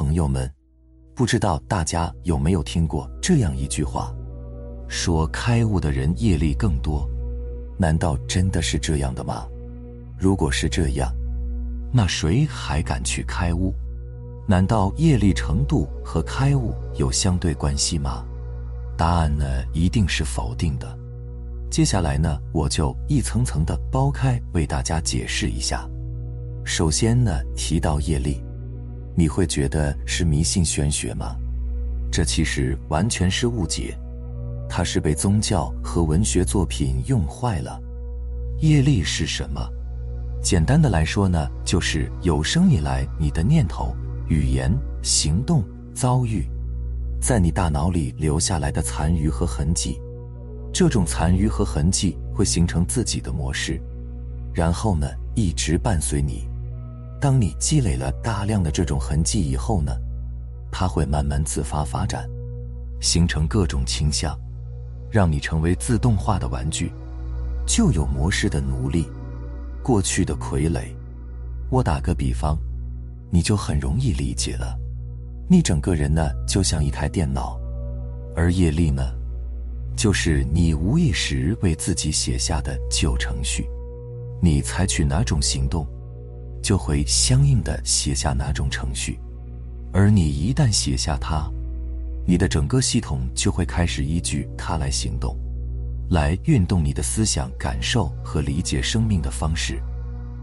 [0.00, 0.50] 朋友们，
[1.14, 4.10] 不知道大家有没有听过这样一句话，
[4.88, 7.06] 说开悟的人业力更多，
[7.76, 9.46] 难道真的是这样的吗？
[10.18, 11.14] 如果是这样，
[11.92, 13.74] 那谁还敢去开悟？
[14.48, 18.24] 难道业力程度和开悟有相对关系吗？
[18.96, 19.44] 答案呢，
[19.74, 20.98] 一定是否定的。
[21.70, 25.86] 接下来呢，我就一层层的剥开，为大家解释一下。
[26.64, 28.42] 首先呢，提到业力，
[29.14, 31.36] 你会觉得是迷信玄学吗？
[32.10, 33.96] 这其实完全是误解，
[34.68, 37.80] 它是被宗教和文学作品用坏了。
[38.60, 39.60] 业力是什么？
[40.42, 43.94] 简单的来说呢，就是有生以来你的念头、
[44.28, 45.62] 语言、行动、
[45.94, 46.44] 遭遇，
[47.20, 50.00] 在你大脑里留下来的残余和痕迹。
[50.72, 53.80] 这种残余和痕迹会形成自己的模式，
[54.52, 56.49] 然后呢，一直伴随你。
[57.20, 59.92] 当你积累了大量的这种痕迹以后呢，
[60.72, 62.26] 它会慢慢自发发展，
[62.98, 64.34] 形成各种倾向，
[65.10, 66.90] 让你成为自动化的玩具，
[67.66, 69.06] 旧有模式的奴隶，
[69.82, 70.84] 过去的傀儡。
[71.68, 72.56] 我打个比方，
[73.30, 74.74] 你就很容易理解了。
[75.46, 77.60] 你整个人呢，就像一台电脑，
[78.34, 79.02] 而业力呢？
[79.94, 83.68] 就是你无意识为自己写下的旧程序，
[84.40, 85.86] 你采取哪种行动，
[86.62, 89.18] 就会相应的写下哪种程序，
[89.92, 91.50] 而你一旦写下它，
[92.26, 95.36] 你的整个系统就会开始依据它来行动，
[96.10, 99.80] 来运动你的思想、感受和理解生命的方式，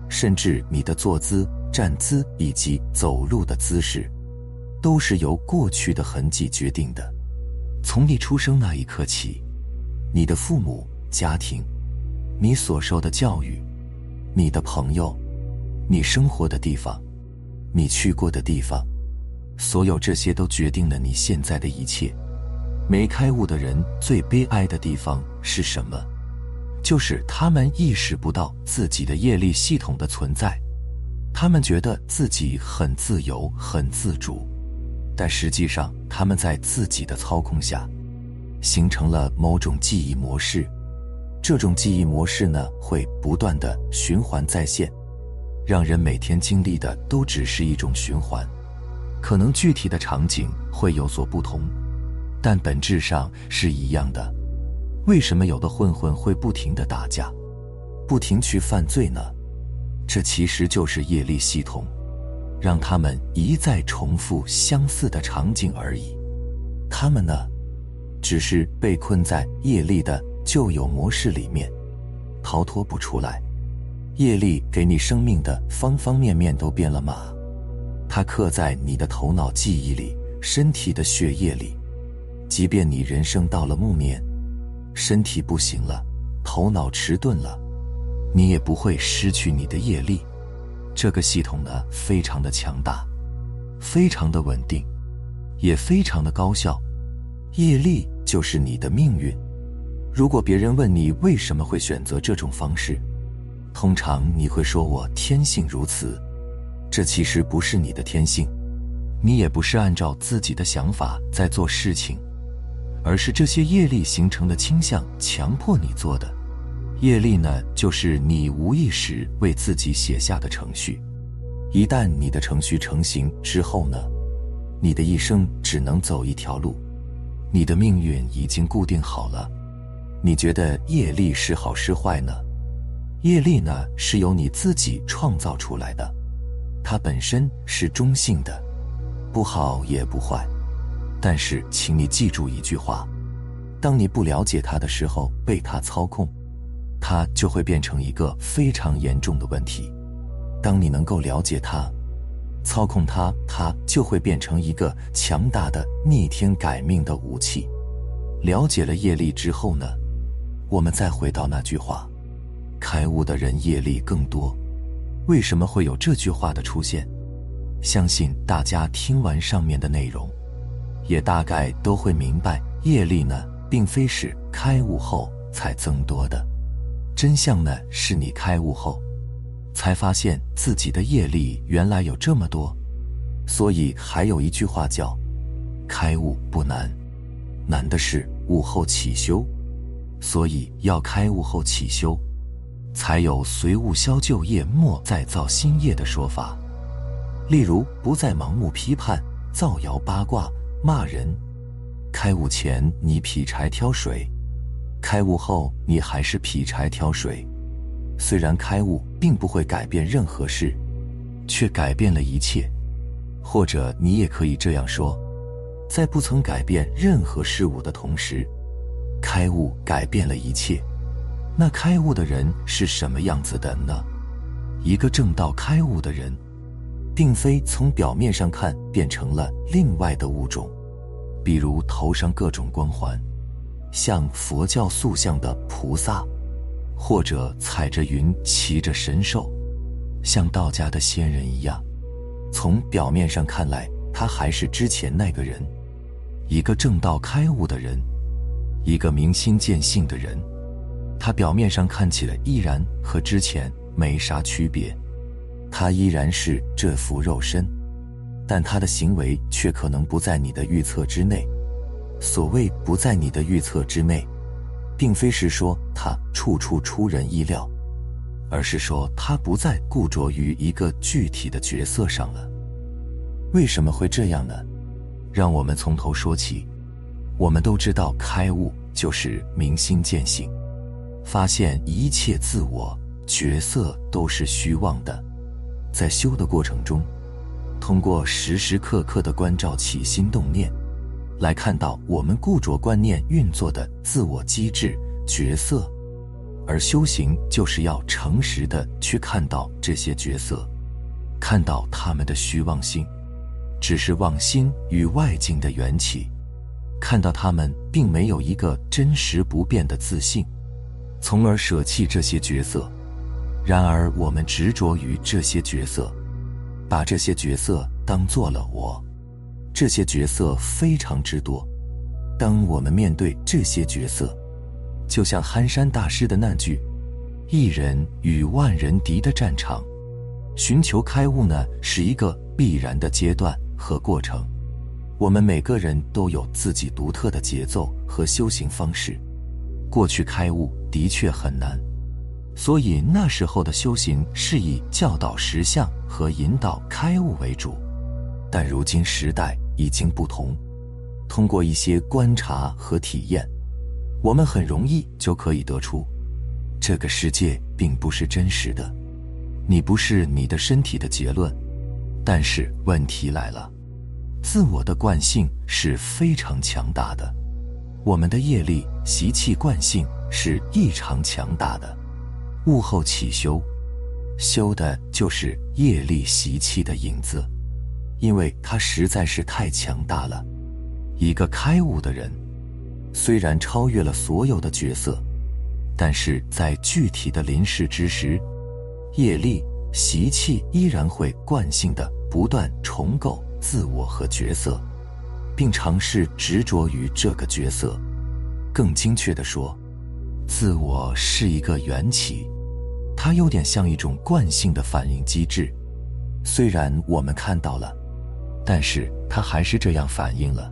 [0.09, 4.09] 甚至你的坐姿、站姿以及走路的姿势，
[4.81, 7.13] 都是由过去的痕迹决定的。
[7.83, 9.41] 从你出生那一刻起，
[10.13, 11.63] 你的父母、家庭，
[12.39, 13.61] 你所受的教育，
[14.33, 15.15] 你的朋友，
[15.89, 17.01] 你生活的地方，
[17.73, 18.85] 你去过的地方，
[19.57, 22.13] 所有这些都决定了你现在的一切。
[22.89, 25.97] 没开悟的人最悲哀的地方是什么？
[26.83, 30.59] 就是他们意识不到自己的业力系统的存在，
[31.33, 34.45] 他们觉得自己很自由、很自主。
[35.15, 37.89] 但实际上，他们在自己的操控下，
[38.61, 40.69] 形成了某种记忆模式。
[41.41, 44.91] 这种记忆模式呢，会不断的循环再现，
[45.67, 48.47] 让人每天经历的都只是一种循环。
[49.21, 51.59] 可能具体的场景会有所不同，
[52.41, 54.33] 但本质上是一样的。
[55.07, 57.29] 为什么有的混混会不停的打架，
[58.07, 59.19] 不停去犯罪呢？
[60.07, 61.85] 这其实就是业力系统。
[62.59, 66.17] 让他们一再重复相似的场景而已，
[66.89, 67.33] 他们呢，
[68.19, 71.71] 只是被困在业力的旧有模式里面，
[72.41, 73.39] 逃脱不出来。
[74.17, 77.31] 业力给你生命的方方面面都变了吗，
[78.09, 81.77] 它刻在你的头脑记忆里、身体的血液里。
[82.49, 84.19] 即便你人生到了暮年，
[84.95, 86.03] 身体不行了，
[86.43, 87.59] 头脑迟钝了，
[88.33, 90.21] 你也不会失去你的业力。
[90.95, 93.05] 这个系统呢，非常的强大，
[93.79, 94.83] 非常的稳定，
[95.59, 96.81] 也非常的高效。
[97.53, 99.31] 业力就是你的命运。
[100.11, 102.99] 如果别人问你为什么会选择这种方式，
[103.79, 106.19] 通常你会说我天性如此。
[106.89, 108.49] 这其实不是你的天性，
[109.21, 112.17] 你也不是按照自己的想法在做事情，
[113.03, 116.27] 而是这些业力形成的倾向强迫你做的。
[117.01, 120.99] 业力呢，就是你无意识为自己写下的程序。
[121.71, 123.97] 一旦你的程序成型之后呢，
[124.81, 126.75] 你的一生只能走一条路，
[127.53, 129.47] 你的命运已经固定好了。
[130.23, 132.33] 你觉得业力是好是坏呢？
[133.21, 136.13] 业力呢，是由你自己创造出来的，
[136.83, 138.61] 它本身是中性的，
[139.33, 140.47] 不好也不坏。
[141.19, 143.07] 但是，请你记住一句话：
[143.81, 146.27] 当你不了解它的时候，被它操控。
[146.99, 149.93] 它就会变成一个非常严重的问题。
[150.63, 151.87] 当你能够了解它，
[152.63, 157.69] 操控它，它就会变成一个强大的逆天改命的武器。
[158.41, 159.85] 了解了业力之后呢，
[160.69, 162.09] 我们再回到那句话：
[162.79, 164.55] 开悟的人业力更多。
[165.27, 167.07] 为什么会有这句话的出现？
[167.81, 170.29] 相信大家听完上面的内容，
[171.07, 176.45] 也大概都会明白，业力呢，并非是开悟后才增多的。
[177.15, 179.01] 真相呢，是你开悟后，
[179.73, 182.75] 才发现自己的业力原来有这么多。
[183.45, 185.17] 所以还有一句话叫
[185.87, 186.91] “开悟不难，
[187.67, 189.45] 难的是悟后起修”。
[190.19, 192.19] 所以要开悟后起修，
[192.97, 196.57] 才有随物消旧业，莫再造新业的说法。
[197.47, 199.23] 例如，不再盲目批判、
[199.53, 200.49] 造谣八卦、
[200.83, 201.27] 骂人。
[202.11, 204.27] 开悟前你劈柴挑水，
[204.99, 207.47] 开悟后你还是劈柴挑水。
[208.17, 210.75] 虽然开悟并不会改变任何事，
[211.47, 212.67] 却改变了一切。
[213.43, 215.15] 或者你也可以这样说：
[215.87, 218.45] 在不曾改变任何事物的同时，
[219.21, 220.81] 开悟改变了一切。
[221.59, 223.91] 那开悟的人是什么样子的呢？
[224.83, 226.31] 一个正道开悟的人，
[227.15, 230.69] 并非从表面上看变成了另外的物种，
[231.43, 233.19] 比如头上各种光环，
[233.91, 236.23] 像佛教塑像的菩萨，
[236.95, 239.51] 或者踩着云骑着神兽，
[240.23, 241.83] 像道家的仙人一样。
[242.53, 245.59] 从表面上看来，他还是之前那个人，
[246.47, 247.99] 一个正道开悟的人，
[248.85, 250.37] 一个明心见性的人。
[251.19, 254.95] 他表面上看起来依然和之前没啥区别，
[255.71, 257.67] 他依然是这副肉身，
[258.47, 261.47] 但他的行为却可能不在你的预测之内。
[262.19, 264.27] 所谓不在你的预测之内，
[264.97, 267.69] 并非是说他处处出人意料，
[268.49, 272.49] 而是说他不再固着于一个具体的角色上了。
[273.53, 274.53] 为什么会这样呢？
[275.31, 276.67] 让我们从头说起。
[277.37, 280.49] 我们都知道，开悟就是明心见性。
[281.27, 282.97] 发现一切自我
[283.27, 285.21] 角色都是虚妄的，
[285.91, 287.03] 在修的过程中，
[287.81, 290.71] 通过时时刻刻的关照起心动念，
[291.41, 294.97] 来看到我们固着观念运作的自我机制
[295.27, 295.91] 角色，
[296.65, 300.65] 而修行就是要诚实的去看到这些角色，
[301.41, 303.05] 看到他们的虚妄性，
[303.81, 306.29] 只是妄心与外境的缘起，
[307.01, 310.45] 看到他们并没有一个真实不变的自信。
[311.19, 312.89] 从而舍弃这些角色，
[313.65, 316.11] 然而我们执着于这些角色，
[316.87, 319.03] 把这些角色当做了我。
[319.73, 321.67] 这些角色非常之多，
[322.39, 324.35] 当我们面对这些角色，
[325.07, 326.79] 就像憨山大师的那句
[327.49, 329.83] ：“一人与万人敌”的战场。
[330.55, 334.43] 寻求开悟呢，是一个必然的阶段和过程。
[335.19, 339.19] 我们每个人都有自己独特的节奏和修行方式。
[339.89, 341.79] 过去开悟的确很难，
[342.55, 347.75] 所以那时候的修行是以教导实相和引导开悟为主。
[348.51, 350.55] 但如今时代已经不同，
[351.27, 353.47] 通过一些观察和体验，
[354.21, 356.05] 我们很容易就可以得出，
[356.79, 358.93] 这个世界并不是真实的，
[359.67, 361.53] 你不是你的身体的结论。
[362.25, 363.71] 但是问题来了，
[364.43, 367.33] 自我的惯性是非常强大的。
[368.07, 371.97] 我们的业力、习气、惯性是异常强大的，
[372.65, 373.61] 悟后起修，
[374.39, 377.43] 修的就是业力、习气的影子，
[378.19, 380.41] 因为它实在是太强大了。
[381.17, 382.31] 一个开悟的人，
[383.13, 385.21] 虽然超越了所有的角色，
[385.97, 388.39] 但是在具体的临世之时，
[389.17, 389.61] 业力、
[389.91, 394.79] 习气依然会惯性的不断重构自我和角色。
[395.57, 397.99] 并尝试执着于这个角色。
[398.71, 399.75] 更精确地说，
[400.47, 402.47] 自我是一个缘起，
[403.17, 405.73] 它有点像一种惯性的反应机制。
[406.45, 407.91] 虽然我们看到了，
[408.63, 410.71] 但是它还是这样反应了。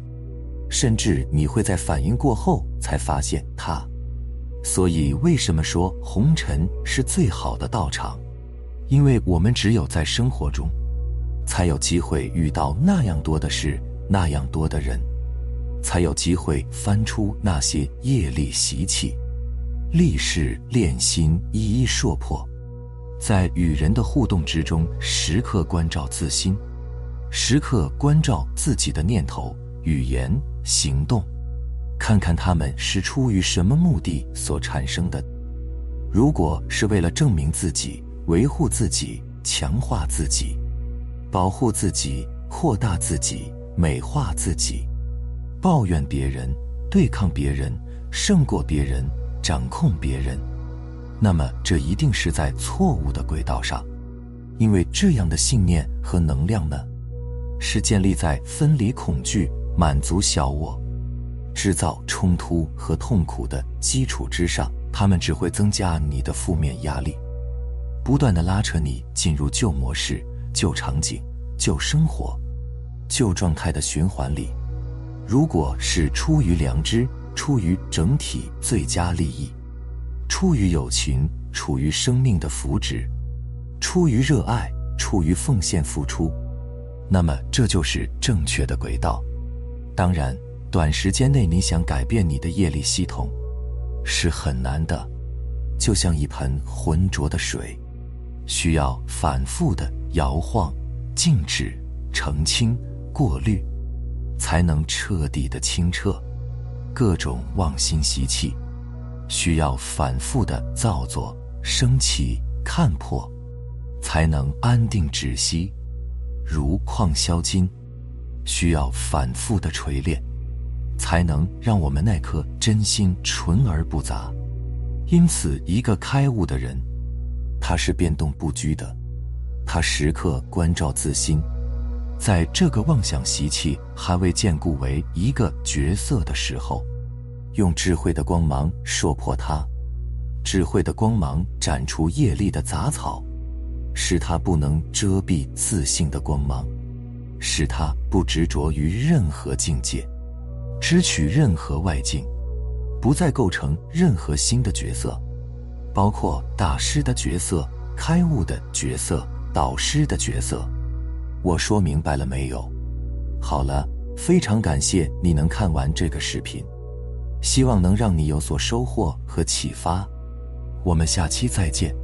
[0.69, 3.83] 甚至你会在反应过后才发现它。
[4.63, 8.19] 所以，为什么说红尘是最好的道场？
[8.87, 10.69] 因为我们只有在生活中，
[11.47, 13.79] 才有机会遇到那样多的事。
[14.07, 14.99] 那样多的人，
[15.81, 19.15] 才有机会翻出那些业力习气，
[19.91, 22.47] 立誓练心，一一说破。
[23.19, 26.55] 在与人的互动之中，时刻关照自心，
[27.31, 30.29] 时刻关照自己的念头、语言、
[30.63, 31.23] 行动，
[31.97, 35.23] 看看他们是出于什么目的所产生的。
[36.11, 40.57] 如果是为了证明自己、维护自己、强化自己、
[41.31, 43.51] 保护自己、扩大自己。
[43.77, 44.87] 美化自己，
[45.61, 46.49] 抱怨别人，
[46.89, 47.71] 对抗别人，
[48.11, 49.05] 胜过别人，
[49.43, 50.39] 掌控别人，
[51.19, 53.85] 那么这一定是在错误的轨道上，
[54.57, 56.77] 因为这样的信念和能量呢，
[57.59, 60.79] 是建立在分离恐惧、满足小我、
[61.53, 67.17] 制造冲突和痛苦的基础之上，他们只会增加你的负面压力，
[68.05, 71.21] 不断的拉扯你进入旧模式、旧场景、
[71.57, 72.39] 旧生活。
[73.15, 74.49] 旧状态的循环里，
[75.25, 79.53] 如果是出于良知、出于整体最佳利益、
[80.27, 83.07] 出于友情、处于生命的福祉、
[83.79, 86.29] 出于热爱、出于奉献付出，
[87.09, 89.23] 那么这就是正确的轨道。
[89.95, 90.37] 当然，
[90.69, 93.29] 短时间内你想改变你的业力系统
[94.03, 95.09] 是很难的，
[95.79, 97.79] 就像一盆浑浊的水，
[98.45, 100.73] 需要反复的摇晃、
[101.15, 101.79] 静止、
[102.11, 102.77] 澄清、
[103.15, 103.63] 过滤，
[104.37, 106.21] 才能彻底的清澈。
[106.93, 108.53] 各种妄心习气，
[109.29, 113.25] 需要反复的造作、升起、看破，
[114.01, 115.71] 才能安定止息。
[116.45, 117.69] 如矿销金，
[118.43, 120.21] 需要反复的锤炼，
[120.97, 124.29] 才能让我们那颗真心纯而不杂。
[125.07, 126.77] 因此，一个开悟的人，
[127.61, 128.93] 他是变动不居的，
[129.65, 131.41] 他时刻关照自心，
[132.25, 136.83] 在这个妄想习气还未建固为一个角色的时候，
[137.53, 139.63] 用智慧的光芒说破它，
[140.43, 143.23] 智慧的光芒斩除业力的杂草。
[143.93, 146.65] 使他不能遮蔽自信的光芒，
[147.39, 150.03] 使他不执着于任何境界，
[150.81, 152.25] 支取任何外境，
[152.99, 155.15] 不再构成任何新的角色，
[155.93, 160.67] 包括大师的角色、开悟的角色、导师的角色。
[161.45, 162.67] 我说明白了没有？
[163.39, 163.87] 好了，
[164.17, 166.65] 非常感谢你能看完这个视频，
[167.39, 170.09] 希望能让你有所收获和启发。
[170.83, 171.95] 我们下期再见。